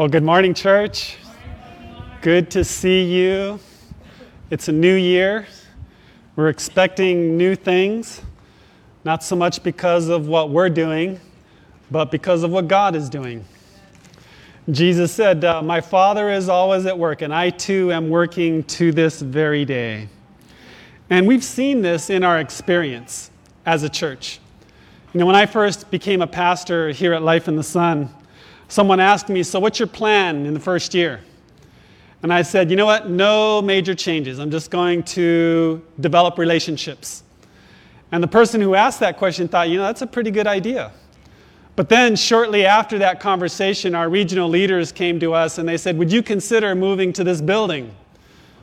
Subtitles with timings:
[0.00, 1.18] Well, good morning, church.
[2.22, 3.60] Good to see you.
[4.48, 5.46] It's a new year.
[6.36, 8.22] We're expecting new things,
[9.04, 11.20] not so much because of what we're doing,
[11.90, 13.44] but because of what God is doing.
[14.70, 18.92] Jesus said, uh, My Father is always at work, and I too am working to
[18.92, 20.08] this very day.
[21.10, 23.30] And we've seen this in our experience
[23.66, 24.40] as a church.
[25.12, 28.08] You know, when I first became a pastor here at Life in the Sun,
[28.70, 31.20] someone asked me, So, what's your plan in the first year?
[32.22, 33.10] And I said, You know what?
[33.10, 34.38] No major changes.
[34.38, 37.22] I'm just going to develop relationships.
[38.12, 40.92] And the person who asked that question thought, You know, that's a pretty good idea.
[41.76, 45.96] But then, shortly after that conversation, our regional leaders came to us and they said,
[45.98, 47.94] Would you consider moving to this building?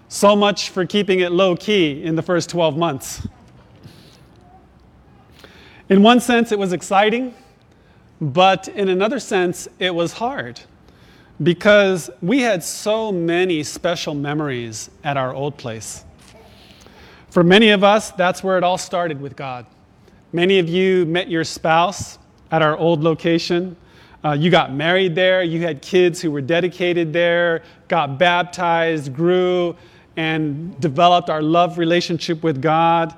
[0.10, 3.28] So much for keeping it low key in the first 12 months.
[5.90, 7.34] In one sense, it was exciting.
[8.20, 10.60] But in another sense, it was hard
[11.42, 16.04] because we had so many special memories at our old place.
[17.30, 19.68] For many of us, that's where it all started with God.
[20.34, 22.18] Many of you met your spouse
[22.52, 23.76] at our old location.
[24.24, 29.76] Uh, you got married there, you had kids who were dedicated there, got baptized, grew,
[30.16, 33.14] and developed our love relationship with God.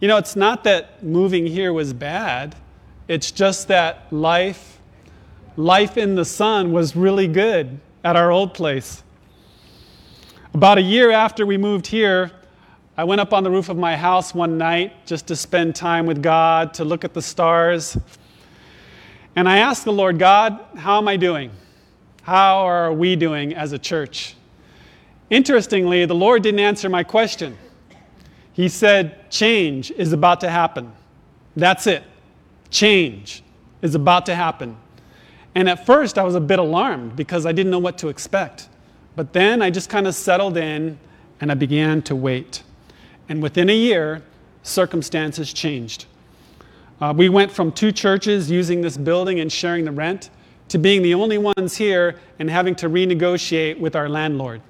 [0.00, 2.56] You know, it's not that moving here was bad,
[3.12, 4.80] it's just that life,
[5.58, 9.02] life in the sun was really good at our old place.
[10.54, 12.32] About a year after we moved here,
[12.96, 16.06] I went up on the roof of my house one night just to spend time
[16.06, 17.98] with God, to look at the stars.
[19.36, 21.50] And I asked the Lord, God, how am I doing?
[22.22, 24.36] How are we doing as a church?
[25.28, 27.58] Interestingly, the Lord didn't answer my question.
[28.54, 30.90] He said, Change is about to happen.
[31.54, 32.04] That's it.
[32.72, 33.44] Change
[33.82, 34.76] is about to happen.
[35.54, 38.68] And at first, I was a bit alarmed because I didn't know what to expect.
[39.14, 40.98] But then I just kind of settled in
[41.40, 42.62] and I began to wait.
[43.28, 44.22] And within a year,
[44.62, 46.06] circumstances changed.
[47.00, 50.30] Uh, we went from two churches using this building and sharing the rent
[50.68, 54.62] to being the only ones here and having to renegotiate with our landlord.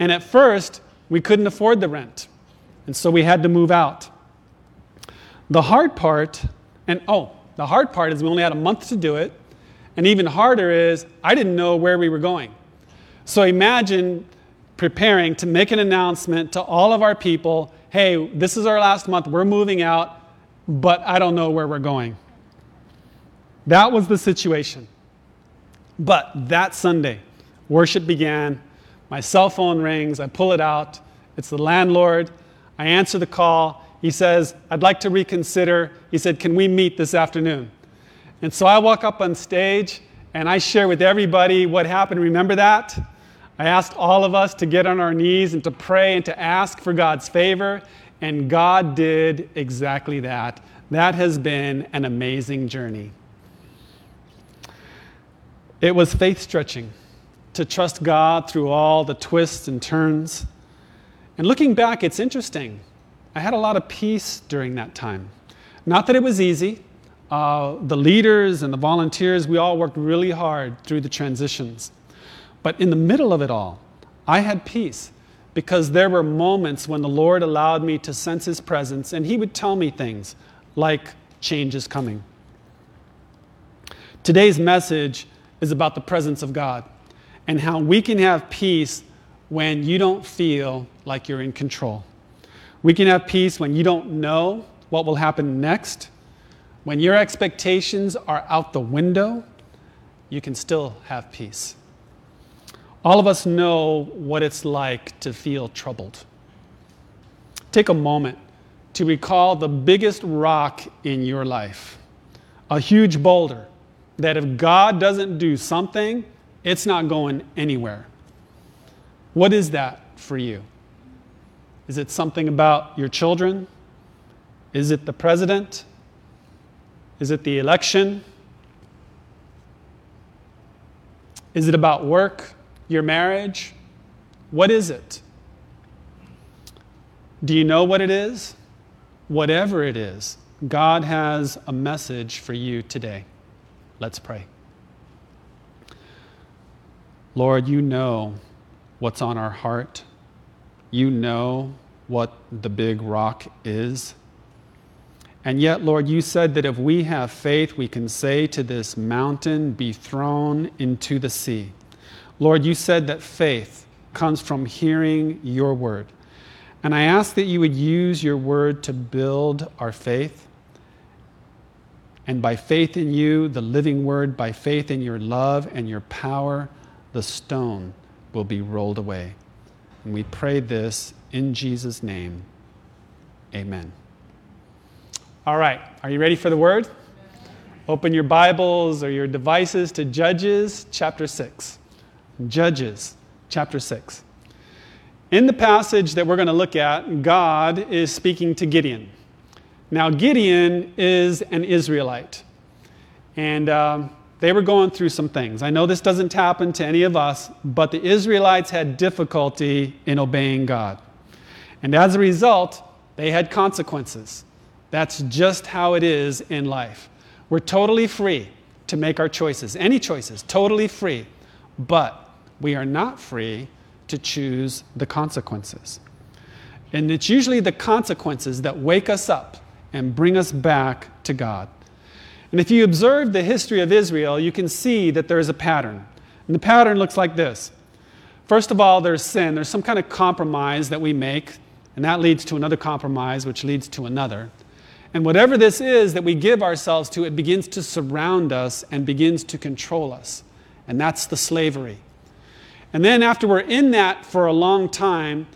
[0.00, 2.26] And at first, we couldn't afford the rent.
[2.86, 4.08] And so we had to move out.
[5.48, 6.44] The hard part
[6.90, 9.32] and oh, the hard part is we only had a month to do it.
[9.96, 12.52] And even harder is I didn't know where we were going.
[13.24, 14.26] So imagine
[14.76, 19.08] preparing to make an announcement to all of our people hey, this is our last
[19.08, 20.20] month, we're moving out,
[20.68, 22.16] but I don't know where we're going.
[23.66, 24.86] That was the situation.
[25.98, 27.18] But that Sunday,
[27.68, 28.62] worship began.
[29.10, 30.20] My cell phone rings.
[30.20, 31.00] I pull it out.
[31.36, 32.30] It's the landlord.
[32.78, 33.84] I answer the call.
[34.00, 35.92] He says, I'd like to reconsider.
[36.10, 37.70] He said, Can we meet this afternoon?
[38.42, 40.00] And so I walk up on stage
[40.32, 42.20] and I share with everybody what happened.
[42.20, 42.98] Remember that?
[43.58, 46.40] I asked all of us to get on our knees and to pray and to
[46.40, 47.82] ask for God's favor,
[48.22, 50.64] and God did exactly that.
[50.90, 53.10] That has been an amazing journey.
[55.82, 56.90] It was faith stretching
[57.52, 60.46] to trust God through all the twists and turns.
[61.36, 62.80] And looking back, it's interesting.
[63.34, 65.28] I had a lot of peace during that time.
[65.86, 66.82] Not that it was easy.
[67.30, 71.92] Uh, the leaders and the volunteers, we all worked really hard through the transitions.
[72.62, 73.80] But in the middle of it all,
[74.26, 75.12] I had peace
[75.54, 79.36] because there were moments when the Lord allowed me to sense His presence and He
[79.36, 80.34] would tell me things
[80.74, 81.10] like
[81.40, 82.22] change is coming.
[84.22, 85.26] Today's message
[85.60, 86.84] is about the presence of God
[87.46, 89.02] and how we can have peace
[89.48, 92.04] when you don't feel like you're in control.
[92.82, 96.08] We can have peace when you don't know what will happen next.
[96.84, 99.44] When your expectations are out the window,
[100.30, 101.76] you can still have peace.
[103.04, 106.24] All of us know what it's like to feel troubled.
[107.72, 108.38] Take a moment
[108.94, 111.98] to recall the biggest rock in your life,
[112.70, 113.66] a huge boulder
[114.16, 116.24] that if God doesn't do something,
[116.64, 118.06] it's not going anywhere.
[119.34, 120.62] What is that for you?
[121.90, 123.66] Is it something about your children?
[124.72, 125.84] Is it the president?
[127.18, 128.22] Is it the election?
[131.52, 132.52] Is it about work,
[132.86, 133.74] your marriage?
[134.52, 135.20] What is it?
[137.44, 138.54] Do you know what it is?
[139.26, 140.38] Whatever it is,
[140.68, 143.24] God has a message for you today.
[143.98, 144.44] Let's pray.
[147.34, 148.34] Lord, you know
[149.00, 150.04] what's on our heart.
[150.92, 151.74] You know
[152.10, 154.14] what the big rock is.
[155.44, 158.96] And yet, Lord, you said that if we have faith, we can say to this
[158.96, 161.72] mountain, Be thrown into the sea.
[162.38, 166.08] Lord, you said that faith comes from hearing your word.
[166.82, 170.48] And I ask that you would use your word to build our faith.
[172.26, 176.00] And by faith in you, the living word, by faith in your love and your
[176.02, 176.68] power,
[177.12, 177.94] the stone
[178.32, 179.34] will be rolled away.
[180.04, 182.42] And we pray this in Jesus' name.
[183.54, 183.92] Amen.
[185.46, 186.88] All right, are you ready for the word?
[187.88, 191.78] Open your Bibles or your devices to Judges chapter 6.
[192.46, 193.16] Judges
[193.48, 194.22] chapter 6.
[195.32, 199.08] In the passage that we're going to look at, God is speaking to Gideon.
[199.90, 202.44] Now, Gideon is an Israelite,
[203.36, 204.10] and um,
[204.40, 205.62] they were going through some things.
[205.62, 210.18] I know this doesn't happen to any of us, but the Israelites had difficulty in
[210.18, 211.00] obeying God.
[211.82, 212.82] And as a result,
[213.16, 214.44] they had consequences.
[214.90, 217.08] That's just how it is in life.
[217.50, 218.48] We're totally free
[218.86, 221.26] to make our choices, any choices, totally free.
[221.78, 222.28] But
[222.60, 223.68] we are not free
[224.08, 226.00] to choose the consequences.
[226.92, 229.58] And it's usually the consequences that wake us up
[229.92, 231.68] and bring us back to God.
[232.50, 236.06] And if you observe the history of Israel, you can see that there's a pattern.
[236.46, 237.70] And the pattern looks like this
[238.46, 241.58] First of all, there's sin, there's some kind of compromise that we make,
[241.94, 244.50] and that leads to another compromise, which leads to another.
[245.14, 249.06] And whatever this is that we give ourselves to, it begins to surround us and
[249.06, 250.42] begins to control us.
[250.88, 251.98] And that's the slavery.
[252.92, 255.46] And then after we're in that for a long time,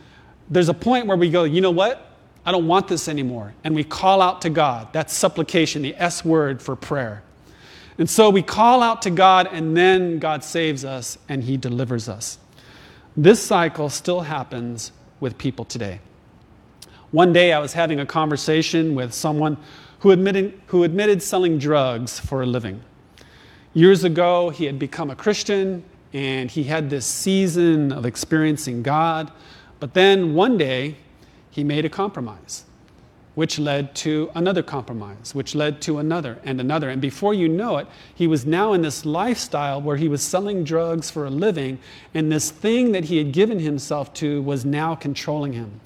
[0.48, 2.13] there's a point where we go, you know what?
[2.46, 3.54] I don't want this anymore.
[3.64, 4.92] And we call out to God.
[4.92, 7.22] That's supplication, the S word for prayer.
[7.96, 12.08] And so we call out to God, and then God saves us and He delivers
[12.08, 12.38] us.
[13.16, 16.00] This cycle still happens with people today.
[17.12, 19.56] One day I was having a conversation with someone
[20.00, 22.82] who admitted, who admitted selling drugs for a living.
[23.72, 29.30] Years ago, he had become a Christian and he had this season of experiencing God.
[29.78, 30.96] But then one day,
[31.54, 32.64] he made a compromise,
[33.36, 36.90] which led to another compromise, which led to another and another.
[36.90, 40.64] And before you know it, he was now in this lifestyle where he was selling
[40.64, 41.78] drugs for a living,
[42.12, 45.80] and this thing that he had given himself to was now controlling him.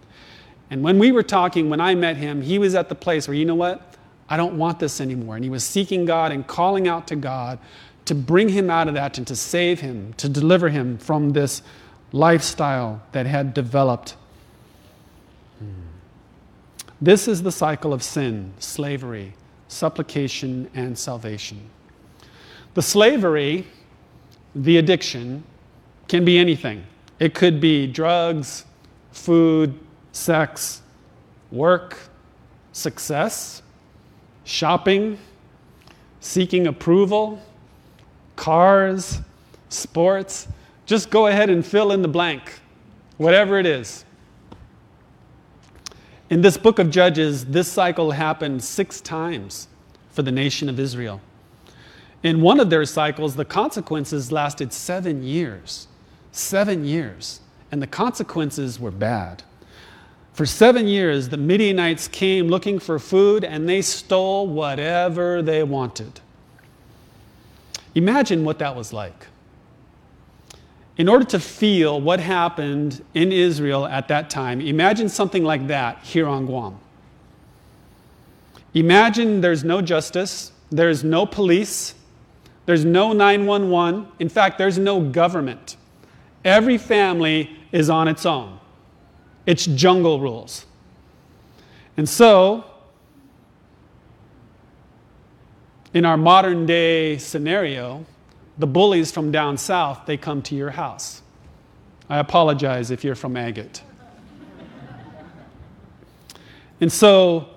[0.70, 3.35] And when we were talking, when I met him, he was at the place where,
[3.35, 3.94] you know what?
[4.31, 5.37] I don't want this anymore.
[5.37, 7.59] And he was seeking God and calling out to God
[8.06, 11.61] to bring him out of that and to save him, to deliver him from this
[12.12, 14.17] lifestyle that had developed.
[17.00, 19.34] This is the cycle of sin, slavery,
[19.69, 21.70] supplication, and salvation.
[22.75, 23.66] The slavery,
[24.55, 25.44] the addiction,
[26.08, 26.84] can be anything.
[27.20, 28.64] It could be drugs,
[29.12, 29.78] food,
[30.12, 30.82] sex,
[31.50, 31.99] work,
[32.72, 33.62] success,
[34.44, 35.19] shopping,
[36.20, 37.40] seeking approval,
[38.37, 39.20] cars,
[39.69, 40.49] sports.
[40.87, 42.60] Just go ahead and fill in the blank,
[43.19, 44.05] whatever it is.
[46.31, 49.67] In this book of Judges, this cycle happened six times
[50.11, 51.23] for the nation of Israel.
[52.23, 55.89] In one of their cycles, the consequences lasted seven years.
[56.32, 57.41] Seven years.
[57.73, 59.43] And the consequences were bad.
[60.35, 66.20] For seven years, the Midianites came looking for food and they stole whatever they wanted.
[67.94, 69.27] Imagine what that was like.
[70.98, 76.02] In order to feel what happened in Israel at that time, imagine something like that
[76.02, 76.78] here on Guam.
[78.74, 81.94] Imagine there's no justice, there's no police,
[82.67, 84.08] there's no 911.
[84.19, 85.76] In fact, there's no government.
[86.44, 88.58] Every family is on its own.
[89.46, 90.67] It's jungle rules.
[91.96, 92.64] And so,
[95.94, 98.05] in our modern day scenario,
[98.58, 101.22] the bullies from down south, they come to your house.
[102.08, 103.82] I apologize if you're from Agat.
[106.81, 107.48] and so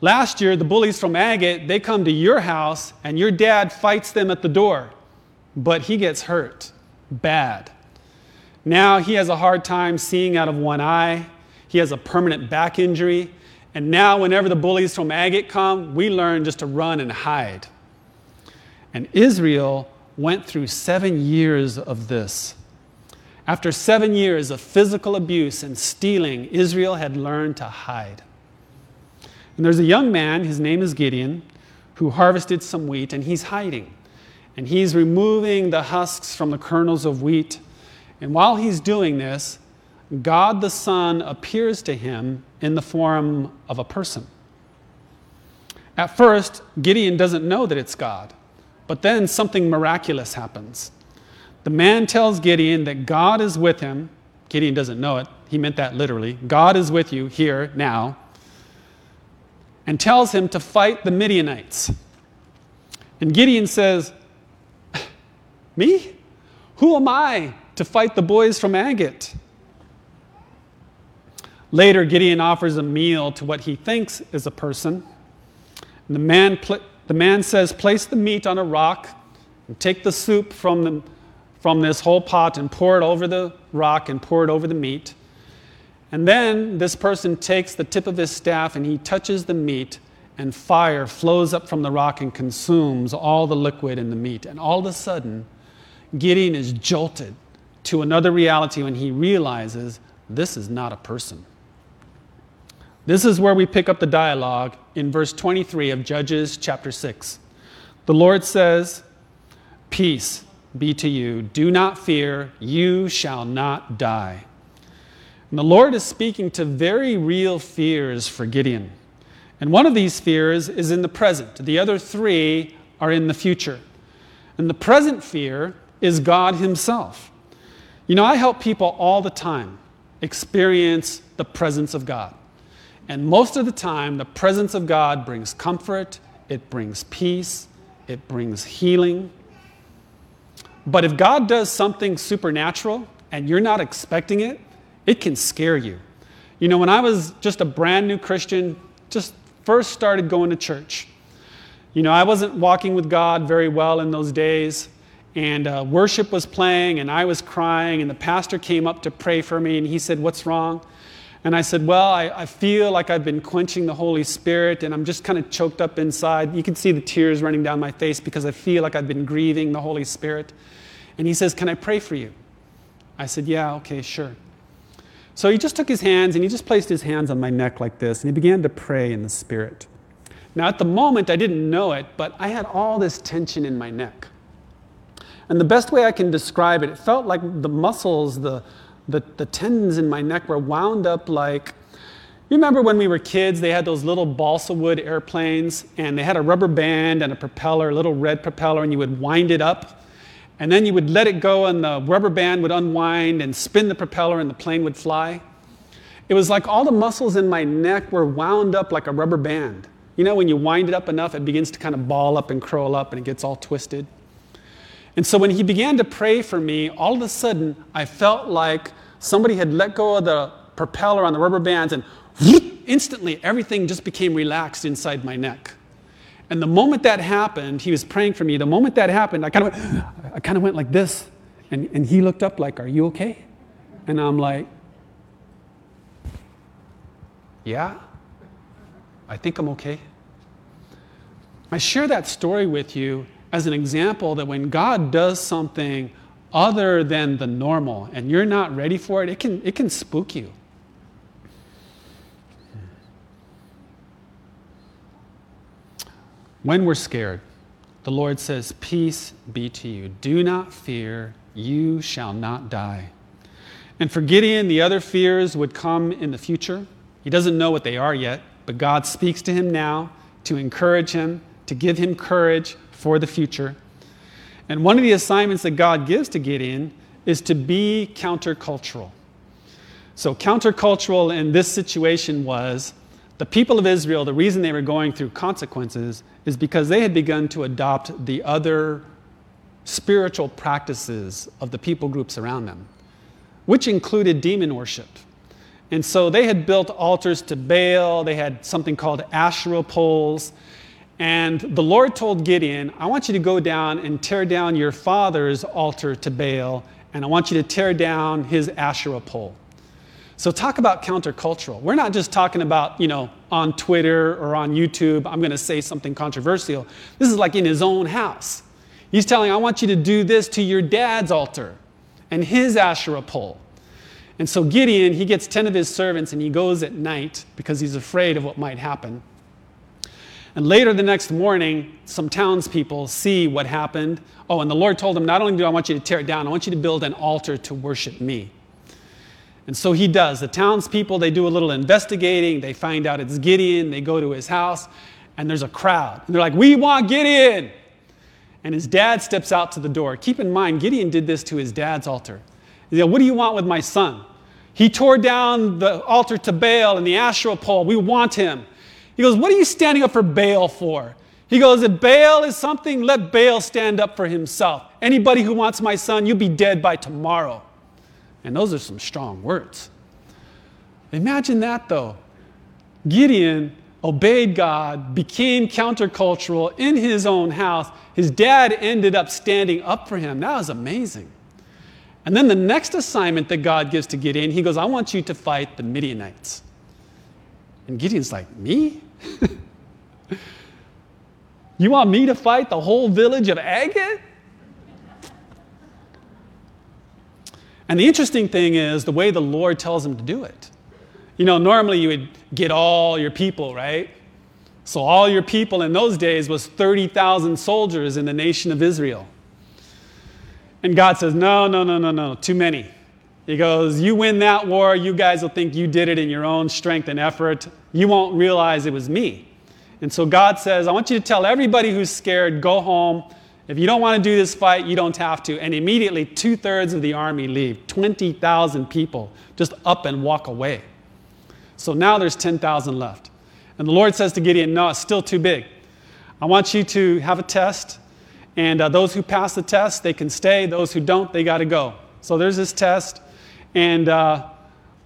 [0.00, 4.12] last year, the bullies from Agat, they come to your house and your dad fights
[4.12, 4.90] them at the door,
[5.54, 6.72] but he gets hurt
[7.10, 7.70] bad.
[8.64, 11.26] Now he has a hard time seeing out of one eye.
[11.68, 13.32] He has a permanent back injury.
[13.74, 17.66] And now, whenever the bullies from Agat come, we learn just to run and hide.
[18.94, 22.54] And Israel went through seven years of this.
[23.46, 28.22] After seven years of physical abuse and stealing, Israel had learned to hide.
[29.56, 31.42] And there's a young man, his name is Gideon,
[31.94, 33.94] who harvested some wheat, and he's hiding.
[34.56, 37.60] And he's removing the husks from the kernels of wheat.
[38.20, 39.58] And while he's doing this,
[40.22, 44.26] God the Son appears to him in the form of a person.
[45.96, 48.32] At first, Gideon doesn't know that it's God.
[48.86, 50.90] But then something miraculous happens.
[51.64, 54.08] the man tells Gideon that God is with him.
[54.48, 55.26] Gideon doesn't know it.
[55.48, 56.34] He meant that literally.
[56.46, 58.16] God is with you here, now.
[59.84, 61.92] And tells him to fight the Midianites.
[63.20, 64.12] And Gideon says,
[65.76, 66.14] Me?
[66.76, 69.34] Who am I to fight the boys from Agat?
[71.72, 75.02] Later, Gideon offers a meal to what he thinks is a person.
[76.06, 79.08] And the man, pl- the man says, Place the meat on a rock
[79.68, 81.02] and take the soup from the
[81.60, 84.74] from this whole pot and pour it over the rock and pour it over the
[84.74, 85.14] meat.
[86.12, 89.98] And then this person takes the tip of his staff and he touches the meat,
[90.38, 94.46] and fire flows up from the rock and consumes all the liquid in the meat.
[94.46, 95.44] And all of a sudden,
[96.16, 97.34] Gideon is jolted
[97.84, 99.98] to another reality when he realizes
[100.30, 101.44] this is not a person.
[103.06, 107.38] This is where we pick up the dialogue in verse 23 of Judges chapter 6.
[108.06, 109.04] The Lord says,
[109.90, 110.44] Peace
[110.76, 111.42] be to you.
[111.42, 114.44] Do not fear, you shall not die.
[115.50, 118.90] And the Lord is speaking to very real fears for Gideon.
[119.60, 123.34] And one of these fears is in the present, the other three are in the
[123.34, 123.78] future.
[124.58, 127.30] And the present fear is God Himself.
[128.08, 129.78] You know, I help people all the time
[130.22, 132.34] experience the presence of God.
[133.08, 137.68] And most of the time, the presence of God brings comfort, it brings peace,
[138.08, 139.30] it brings healing,
[140.86, 144.60] but if God does something supernatural and you're not expecting it,
[145.04, 145.98] it can scare you.
[146.60, 149.34] You know, when I was just a brand new Christian, just
[149.64, 151.08] first started going to church,
[151.92, 154.88] you know, I wasn't walking with God very well in those days.
[155.34, 159.10] And uh, worship was playing, and I was crying, and the pastor came up to
[159.10, 160.80] pray for me, and he said, What's wrong?
[161.46, 164.92] And I said, Well, I, I feel like I've been quenching the Holy Spirit, and
[164.92, 166.52] I'm just kind of choked up inside.
[166.56, 169.24] You can see the tears running down my face because I feel like I've been
[169.24, 170.52] grieving the Holy Spirit.
[171.18, 172.32] And he says, Can I pray for you?
[173.16, 174.34] I said, Yeah, okay, sure.
[175.36, 177.78] So he just took his hands and he just placed his hands on my neck
[177.78, 179.86] like this, and he began to pray in the Spirit.
[180.56, 183.78] Now, at the moment, I didn't know it, but I had all this tension in
[183.78, 184.26] my neck.
[185.48, 188.64] And the best way I can describe it, it felt like the muscles, the,
[189.08, 191.74] the, the tendons in my neck were wound up like
[192.48, 196.22] you remember when we were kids, they had those little balsa wood airplanes, and they
[196.22, 199.50] had a rubber band and a propeller, a little red propeller, and you would wind
[199.50, 199.96] it up
[200.58, 203.88] and then you would let it go, and the rubber band would unwind and spin
[203.88, 205.40] the propeller, and the plane would fly.
[206.28, 209.36] It was like all the muscles in my neck were wound up like a rubber
[209.36, 209.86] band.
[210.16, 212.50] You know, when you wind it up enough, it begins to kind of ball up
[212.50, 214.06] and curl up, and it gets all twisted.
[215.16, 218.48] And so when he began to pray for me, all of a sudden, I felt
[218.48, 222.04] like somebody had let go of the propeller on the rubber bands, and
[222.86, 225.72] instantly everything just became relaxed inside my neck.
[226.50, 228.56] And the moment that happened, he was praying for me.
[228.56, 230.04] The moment that happened, I kind of went,
[230.34, 231.26] I kind of went like this.
[231.70, 233.44] And, and he looked up like, Are you okay?
[234.06, 234.68] And I'm like,
[237.64, 237.98] Yeah,
[239.28, 239.98] I think I'm okay.
[241.72, 246.10] I share that story with you as an example that when God does something
[246.52, 250.34] other than the normal and you're not ready for it, it can, it can spook
[250.34, 250.52] you.
[256.62, 257.40] When we're scared,
[258.02, 260.08] the Lord says, Peace be to you.
[260.08, 263.10] Do not fear, you shall not die.
[264.00, 266.86] And for Gideon, the other fears would come in the future.
[267.22, 270.10] He doesn't know what they are yet, but God speaks to him now
[270.44, 273.76] to encourage him, to give him courage for the future.
[274.68, 276.92] And one of the assignments that God gives to Gideon
[277.24, 279.10] is to be countercultural.
[280.14, 282.94] So, countercultural in this situation was
[283.38, 287.12] the people of Israel, the reason they were going through consequences is because they had
[287.12, 289.02] begun to adopt the other
[289.84, 292.88] spiritual practices of the people groups around them,
[293.66, 295.08] which included demon worship.
[295.90, 300.52] And so they had built altars to Baal, they had something called Asherah poles.
[301.18, 304.92] And the Lord told Gideon, I want you to go down and tear down your
[304.92, 309.54] father's altar to Baal, and I want you to tear down his Asherah pole.
[310.36, 311.80] So talk about countercultural.
[311.80, 315.58] We're not just talking about, you know, on Twitter or on YouTube, I'm going to
[315.58, 316.86] say something controversial.
[317.18, 318.62] This is like in his own house.
[319.10, 321.76] He's telling, I want you to do this to your dad's altar
[322.30, 323.58] and his Asherah pole.
[324.38, 327.80] And so Gideon, he gets 10 of his servants and he goes at night because
[327.80, 329.22] he's afraid of what might happen.
[330.56, 334.22] And later the next morning, some townspeople see what happened.
[334.48, 336.26] Oh, and the Lord told him, Not only do I want you to tear it
[336.26, 338.50] down, I want you to build an altar to worship me.
[339.66, 340.40] And so he does.
[340.40, 342.62] The townspeople, they do a little investigating.
[342.62, 343.90] They find out it's Gideon.
[343.90, 344.88] They go to his house,
[345.36, 346.22] and there's a crowd.
[346.26, 347.70] And they're like, We want Gideon.
[348.64, 350.16] and his dad steps out to the door.
[350.16, 352.40] Keep in mind, Gideon did this to his dad's altar.
[352.88, 354.24] He said, What do you want with my son?
[354.72, 357.84] He tore down the altar to Baal and the Asherah pole.
[357.84, 358.64] We want him.
[359.16, 361.16] He goes, What are you standing up for Baal for?
[361.48, 364.84] He goes, If Baal is something, let Baal stand up for himself.
[365.00, 367.62] Anybody who wants my son, you'll be dead by tomorrow.
[368.44, 369.90] And those are some strong words.
[371.12, 372.16] Imagine that though.
[373.08, 373.74] Gideon
[374.06, 377.88] obeyed God, became countercultural in his own house.
[378.14, 380.40] His dad ended up standing up for him.
[380.40, 381.30] That was amazing.
[382.24, 385.22] And then the next assignment that God gives to Gideon, he goes, I want you
[385.22, 386.62] to fight the Midianites.
[387.88, 389.00] And Gideon's like, Me?
[391.78, 394.20] you want me to fight the whole village of Agat?
[397.88, 400.70] And the interesting thing is the way the Lord tells him to do it.
[401.36, 404.10] You know, normally you would get all your people, right?
[404.84, 409.26] So all your people in those days was 30,000 soldiers in the nation of Israel.
[410.82, 412.90] And God says, No, no, no, no, no, too many.
[413.46, 416.44] He goes, You win that war, you guys will think you did it in your
[416.44, 417.68] own strength and effort.
[417.96, 419.48] You won't realize it was me.
[420.02, 423.24] And so God says, I want you to tell everybody who's scared, go home.
[423.68, 425.58] If you don't want to do this fight, you don't have to.
[425.58, 430.82] And immediately, two thirds of the army leave 20,000 people just up and walk away.
[431.78, 433.30] So now there's 10,000 left.
[433.78, 435.64] And the Lord says to Gideon, No, it's still too big.
[436.40, 437.98] I want you to have a test.
[438.56, 440.66] And uh, those who pass the test, they can stay.
[440.66, 441.94] Those who don't, they got to go.
[442.20, 443.22] So there's this test.
[443.74, 444.50] And uh,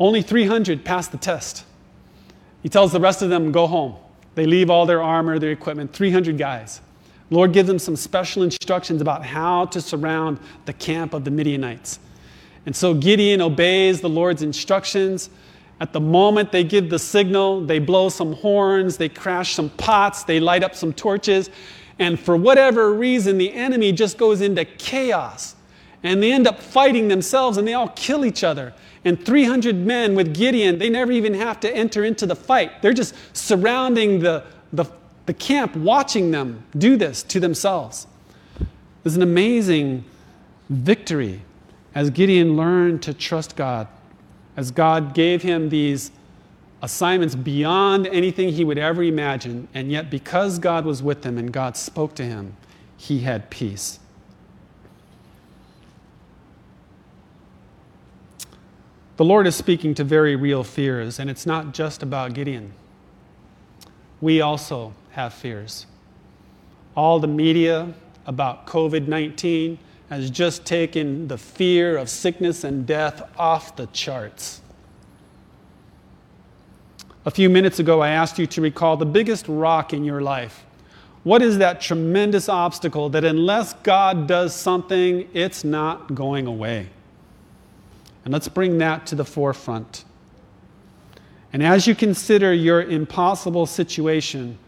[0.00, 1.64] only 300 pass the test.
[2.62, 3.96] He tells the rest of them, Go home.
[4.34, 6.80] They leave all their armor, their equipment, 300 guys.
[7.30, 12.00] Lord gives them some special instructions about how to surround the camp of the Midianites.
[12.66, 15.30] And so Gideon obeys the Lord's instructions.
[15.80, 20.24] At the moment they give the signal, they blow some horns, they crash some pots,
[20.24, 21.50] they light up some torches,
[21.98, 25.54] and for whatever reason, the enemy just goes into chaos.
[26.02, 28.72] And they end up fighting themselves and they all kill each other.
[29.04, 32.82] And 300 men with Gideon, they never even have to enter into the fight.
[32.82, 34.84] They're just surrounding the, the,
[35.26, 38.06] the camp, watching them do this to themselves.
[39.02, 40.04] There's an amazing
[40.68, 41.40] victory
[41.94, 43.88] as Gideon learned to trust God,
[44.56, 46.10] as God gave him these
[46.82, 49.68] assignments beyond anything he would ever imagine.
[49.74, 52.56] And yet, because God was with him and God spoke to him,
[52.96, 53.98] he had peace.
[59.20, 62.72] The Lord is speaking to very real fears, and it's not just about Gideon.
[64.22, 65.84] We also have fears.
[66.96, 67.92] All the media
[68.24, 69.78] about COVID 19
[70.08, 74.62] has just taken the fear of sickness and death off the charts.
[77.26, 80.64] A few minutes ago, I asked you to recall the biggest rock in your life.
[81.24, 86.88] What is that tremendous obstacle that, unless God does something, it's not going away?
[88.24, 90.04] And let's bring that to the forefront.
[91.52, 94.58] And as you consider your impossible situation,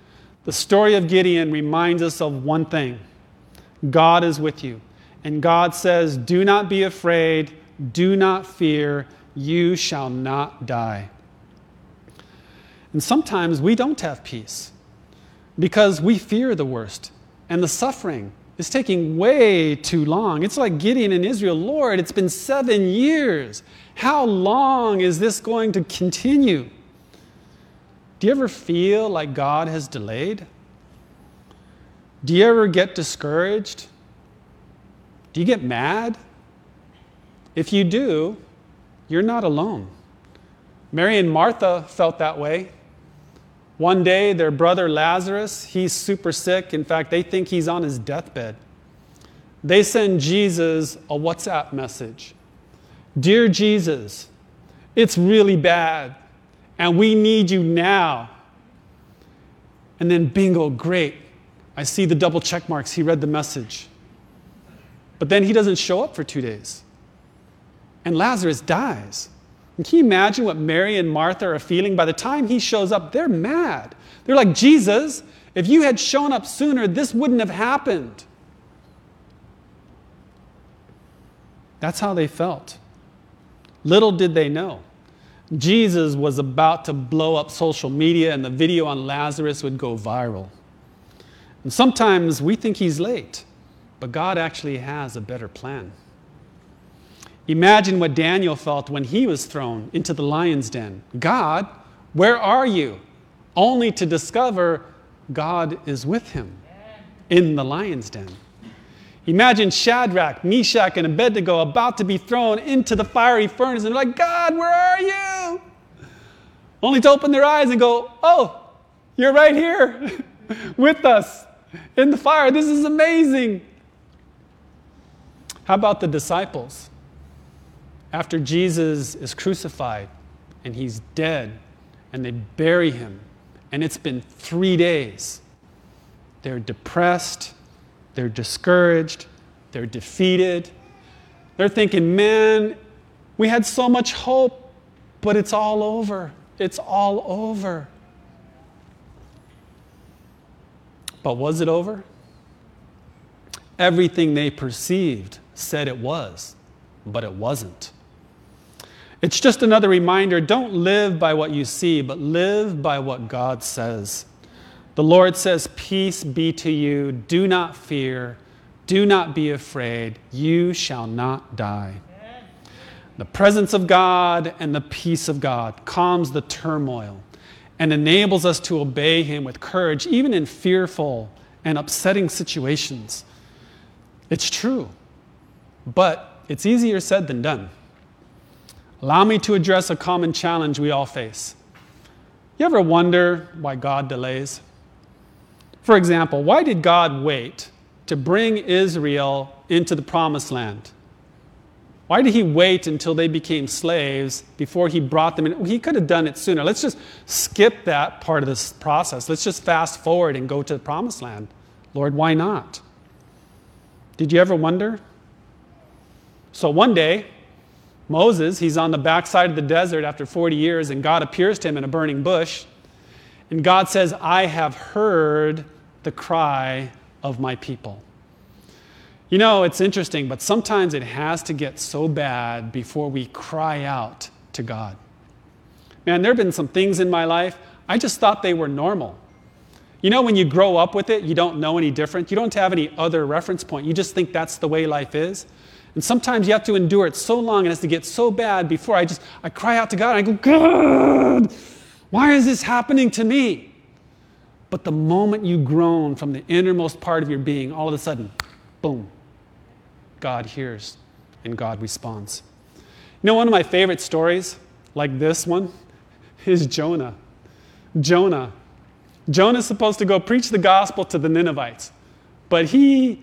[0.44, 2.98] the story of Gideon reminds us of one thing
[3.88, 4.80] God is with you.
[5.24, 7.52] And God says, Do not be afraid,
[7.92, 11.08] do not fear, you shall not die.
[12.92, 14.72] And sometimes we don't have peace
[15.58, 17.12] because we fear the worst
[17.48, 18.32] and the suffering
[18.62, 20.44] is taking way too long.
[20.44, 23.64] It's like Gideon in Israel Lord, it's been seven years.
[23.96, 26.70] How long is this going to continue?
[28.20, 30.46] Do you ever feel like God has delayed?
[32.24, 33.88] Do you ever get discouraged?
[35.32, 36.16] Do you get mad?
[37.56, 38.36] If you do,
[39.08, 39.88] you're not alone.
[40.92, 42.70] Mary and Martha felt that way.
[43.82, 46.72] One day, their brother Lazarus, he's super sick.
[46.72, 48.54] In fact, they think he's on his deathbed.
[49.64, 52.36] They send Jesus a WhatsApp message
[53.18, 54.28] Dear Jesus,
[54.94, 56.14] it's really bad,
[56.78, 58.30] and we need you now.
[59.98, 61.16] And then, bingo, great.
[61.76, 62.92] I see the double check marks.
[62.92, 63.88] He read the message.
[65.18, 66.84] But then he doesn't show up for two days.
[68.04, 69.28] And Lazarus dies.
[69.82, 71.96] And can you imagine what Mary and Martha are feeling?
[71.96, 73.96] By the time he shows up, they're mad.
[74.22, 75.24] They're like, Jesus,
[75.56, 78.22] if you had shown up sooner, this wouldn't have happened.
[81.80, 82.78] That's how they felt.
[83.82, 84.84] Little did they know.
[85.58, 89.96] Jesus was about to blow up social media, and the video on Lazarus would go
[89.96, 90.48] viral.
[91.64, 93.44] And sometimes we think he's late,
[93.98, 95.90] but God actually has a better plan.
[97.48, 101.02] Imagine what Daniel felt when he was thrown into the lion's den.
[101.18, 101.66] God,
[102.12, 103.00] where are you?
[103.56, 104.82] Only to discover
[105.32, 106.56] God is with him
[107.30, 108.28] in the lion's den.
[109.26, 114.16] Imagine Shadrach, Meshach, and Abednego about to be thrown into the fiery furnace and like,
[114.16, 115.60] God, where are you?
[116.82, 118.68] Only to open their eyes and go, Oh,
[119.16, 120.10] you're right here
[120.76, 121.44] with us
[121.96, 122.50] in the fire.
[122.50, 123.64] This is amazing.
[125.64, 126.90] How about the disciples?
[128.12, 130.08] After Jesus is crucified
[130.64, 131.58] and he's dead
[132.12, 133.20] and they bury him,
[133.70, 135.40] and it's been three days,
[136.42, 137.54] they're depressed
[138.14, 139.26] they're discouraged,
[139.72, 140.70] they're defeated.
[141.56, 142.76] They're thinking, man,
[143.38, 144.72] we had so much hope,
[145.20, 146.32] but it's all over.
[146.58, 147.88] It's all over.
[151.22, 152.04] But was it over?
[153.78, 156.56] Everything they perceived said it was,
[157.06, 157.92] but it wasn't.
[159.22, 163.62] It's just another reminder don't live by what you see, but live by what God
[163.62, 164.26] says.
[164.96, 167.12] The Lord says, Peace be to you.
[167.12, 168.36] Do not fear.
[168.88, 170.18] Do not be afraid.
[170.32, 172.00] You shall not die.
[173.16, 177.22] The presence of God and the peace of God calms the turmoil
[177.78, 181.30] and enables us to obey Him with courage, even in fearful
[181.64, 183.24] and upsetting situations.
[184.30, 184.88] It's true,
[185.86, 187.70] but it's easier said than done.
[189.02, 191.56] Allow me to address a common challenge we all face.
[192.56, 194.60] You ever wonder why God delays?
[195.82, 197.70] For example, why did God wait
[198.06, 200.92] to bring Israel into the promised land?
[202.06, 205.64] Why did he wait until they became slaves before he brought them in?
[205.64, 206.62] He could have done it sooner.
[206.62, 209.28] Let's just skip that part of this process.
[209.28, 211.48] Let's just fast forward and go to the promised land.
[211.94, 212.80] Lord, why not?
[214.16, 215.00] Did you ever wonder?
[216.52, 217.26] So one day,
[218.08, 221.68] Moses, he's on the backside of the desert after 40 years, and God appears to
[221.68, 222.64] him in a burning bush.
[223.50, 225.64] And God says, I have heard
[226.02, 226.90] the cry
[227.22, 228.02] of my people.
[229.28, 233.84] You know, it's interesting, but sometimes it has to get so bad before we cry
[233.84, 234.96] out to God.
[236.04, 239.18] Man, there have been some things in my life, I just thought they were normal.
[240.02, 242.30] You know, when you grow up with it, you don't know any different.
[242.30, 243.86] You don't have any other reference point.
[243.86, 245.46] You just think that's the way life is.
[245.94, 248.30] And sometimes you have to endure it so long and it has to get so
[248.30, 251.52] bad before I just I cry out to God and I go, God,
[252.10, 253.74] why is this happening to me?
[254.70, 257.98] But the moment you groan from the innermost part of your being, all of a
[257.98, 258.32] sudden,
[258.80, 259.10] boom,
[260.18, 260.96] God hears
[261.44, 262.42] and God responds.
[262.76, 264.56] You know, one of my favorite stories,
[264.94, 265.72] like this one,
[266.46, 267.14] is Jonah.
[268.00, 268.52] Jonah.
[269.30, 271.92] Jonah's supposed to go preach the gospel to the Ninevites,
[272.48, 273.22] but he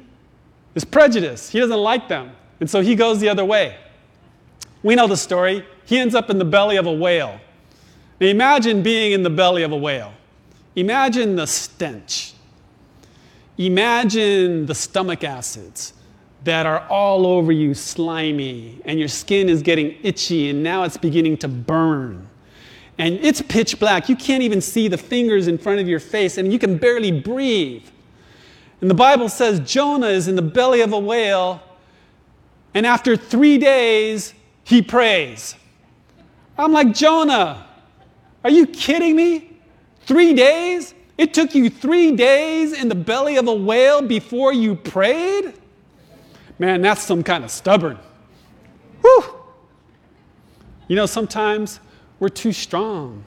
[0.75, 1.51] is prejudiced.
[1.51, 2.32] He doesn't like them.
[2.60, 3.78] And so he goes the other way.
[4.84, 5.65] We know the story.
[5.86, 7.39] He ends up in the belly of a whale.
[8.19, 10.13] Now imagine being in the belly of a whale.
[10.76, 12.34] Imagine the stench.
[13.58, 15.93] Imagine the stomach acids
[16.45, 20.95] that are all over you, slimy, and your skin is getting itchy, and now it's
[20.95, 22.28] beginning to burn.
[22.98, 24.08] And it's pitch black.
[24.08, 27.12] You can't even see the fingers in front of your face, and you can barely
[27.12, 27.88] breathe.
[28.80, 31.62] And the Bible says Jonah is in the belly of a whale,
[32.73, 35.55] and after three days, he prays.
[36.58, 37.65] I'm like, Jonah,
[38.43, 39.58] are you kidding me?
[40.01, 40.93] Three days?
[41.17, 45.53] It took you three days in the belly of a whale before you prayed?
[46.58, 47.97] Man, that's some kind of stubborn.
[49.01, 49.23] Whew.
[50.88, 51.79] You know, sometimes
[52.19, 53.23] we're too strong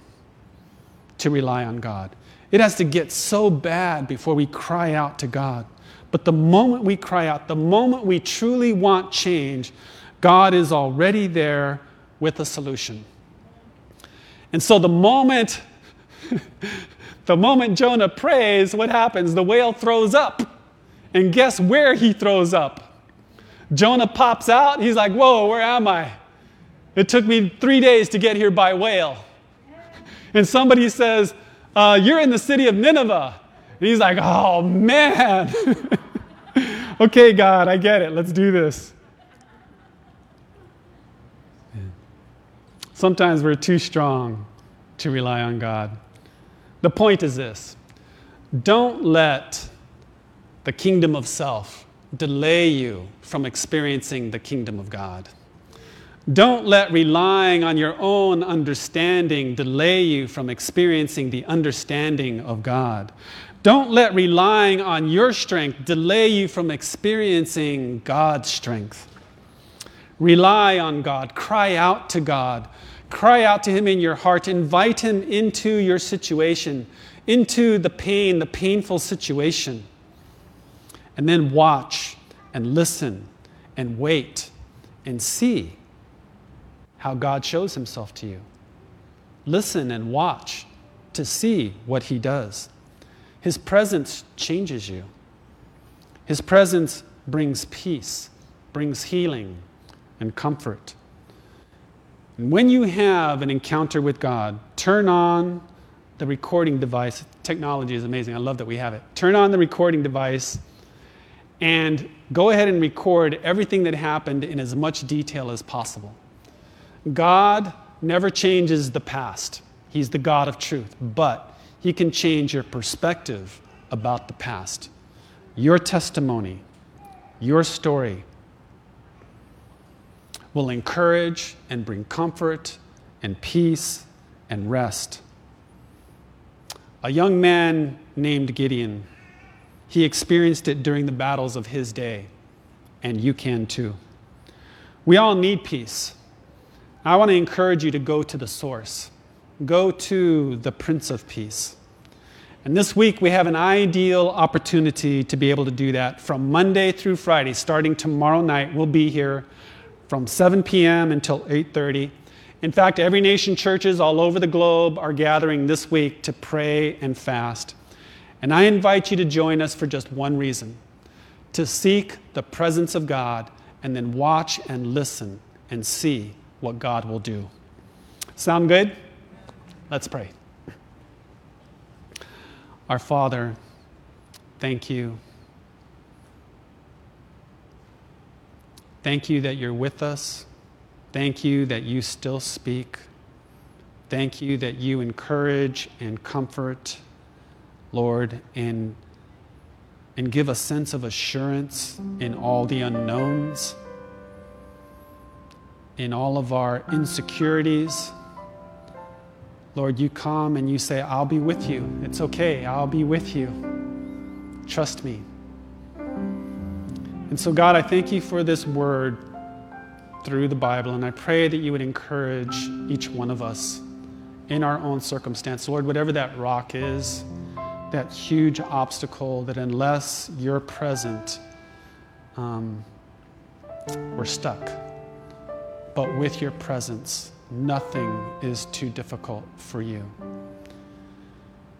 [1.19, 2.15] to rely on God.
[2.51, 5.67] It has to get so bad before we cry out to God.
[6.13, 9.73] But the moment we cry out, the moment we truly want change,
[10.21, 11.81] God is already there
[12.21, 13.05] with a solution.
[14.53, 15.63] And so the moment,
[17.25, 19.35] the moment Jonah prays, what happens?
[19.35, 20.43] The whale throws up.
[21.15, 23.03] And guess where he throws up?
[23.73, 24.83] Jonah pops out.
[24.83, 26.13] He's like, Whoa, where am I?
[26.95, 29.25] It took me three days to get here by whale.
[30.35, 31.35] And somebody says,
[31.75, 33.41] uh, You're in the city of Nineveh.
[33.83, 35.53] He's like, Oh, man.
[37.01, 38.13] okay, God, I get it.
[38.13, 38.93] Let's do this.
[42.95, 44.47] Sometimes we're too strong
[44.99, 45.99] to rely on God.
[46.83, 47.77] The point is this
[48.63, 49.69] don't let
[50.65, 55.29] the kingdom of self delay you from experiencing the kingdom of God.
[56.33, 63.11] Don't let relying on your own understanding delay you from experiencing the understanding of God.
[63.63, 69.09] Don't let relying on your strength delay you from experiencing God's strength.
[70.19, 72.69] Rely on God, cry out to God,
[73.11, 76.87] cry out to Him in your heart, invite Him into your situation,
[77.27, 79.85] into the pain, the painful situation.
[81.17, 82.17] And then watch
[82.55, 83.29] and listen
[83.77, 84.51] and wait
[85.05, 85.77] and see
[86.99, 88.41] how God shows himself to you.
[89.45, 90.67] Listen and watch
[91.15, 92.69] to see what he does.
[93.43, 95.05] His presence changes you.
[96.25, 98.31] His presence brings peace,
[98.73, 99.59] brings healing
[100.21, 100.95] and comfort.
[102.39, 105.61] And when you have an encounter with God, turn on
[106.19, 107.25] the recording device.
[107.43, 108.35] Technology is amazing.
[108.35, 109.03] I love that we have it.
[109.17, 110.59] Turn on the recording device
[111.61, 116.15] and go ahead and record everything that happened in as much detail as possible.
[117.13, 121.52] God never changes the past, He's the God of truth, but
[121.83, 124.89] He can change your perspective about the past.
[125.57, 126.61] Your testimony,
[127.41, 128.25] your story
[130.55, 132.79] will encourage and bring comfort
[133.23, 134.07] and peace
[134.49, 135.21] and rest.
[137.03, 139.05] A young man named Gideon,
[139.89, 142.27] he experienced it during the battles of his day,
[143.03, 143.95] and you can too.
[145.05, 146.15] We all need peace.
[147.05, 149.11] I want to encourage you to go to the source,
[149.67, 151.77] go to the Prince of Peace.
[152.65, 156.51] And this week we have an ideal opportunity to be able to do that from
[156.51, 157.53] Monday through Friday.
[157.53, 159.45] Starting tomorrow night, we'll be here
[160.09, 161.11] from 7 p.m.
[161.11, 162.11] until 8:30.
[162.63, 166.97] In fact, every nation churches all over the globe are gathering this week to pray
[167.01, 167.75] and fast.
[168.41, 170.77] And I invite you to join us for just one reason
[171.53, 173.51] to seek the presence of God
[173.83, 177.49] and then watch and listen and see what God will do.
[178.37, 178.97] Sound good?
[179.93, 180.31] Let's pray.
[182.89, 183.55] Our Father,
[184.59, 185.19] thank you.
[189.03, 190.47] Thank you that you're with us.
[191.13, 193.01] Thank you that you still speak.
[194.09, 196.97] Thank you that you encourage and comfort,
[197.93, 198.97] Lord, and,
[200.17, 203.75] and give a sense of assurance in all the unknowns
[205.99, 208.11] in all of our insecurities.
[209.75, 211.89] Lord, you come and you say, I'll be with you.
[212.03, 212.67] It's okay.
[212.67, 214.63] I'll be with you.
[214.67, 215.23] Trust me.
[215.97, 219.17] And so, God, I thank you for this word
[220.25, 222.55] through the Bible, and I pray that you would encourage
[222.89, 223.81] each one of us
[224.51, 225.69] in our own circumstance.
[225.69, 227.25] Lord, whatever that rock is,
[227.91, 231.41] that huge obstacle, that unless you're present,
[232.37, 232.85] um,
[234.17, 234.71] we're stuck.
[235.95, 240.05] But with your presence, nothing is too difficult for you.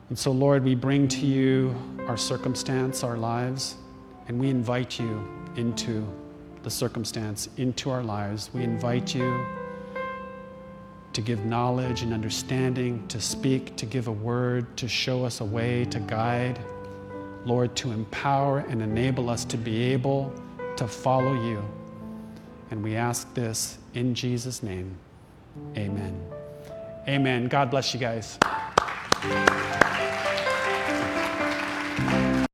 [0.09, 1.75] And so, Lord, we bring to you
[2.07, 3.77] our circumstance, our lives,
[4.29, 6.07] and we invite you into
[6.63, 8.51] the circumstance, into our lives.
[8.53, 9.45] We invite you
[11.13, 15.45] to give knowledge and understanding, to speak, to give a word, to show us a
[15.45, 16.59] way, to guide.
[17.45, 20.33] Lord, to empower and enable us to be able
[20.77, 21.63] to follow you.
[22.71, 24.97] And we ask this in Jesus' name.
[25.77, 26.21] Amen.
[27.09, 27.49] Amen.
[27.49, 28.39] God bless you guys.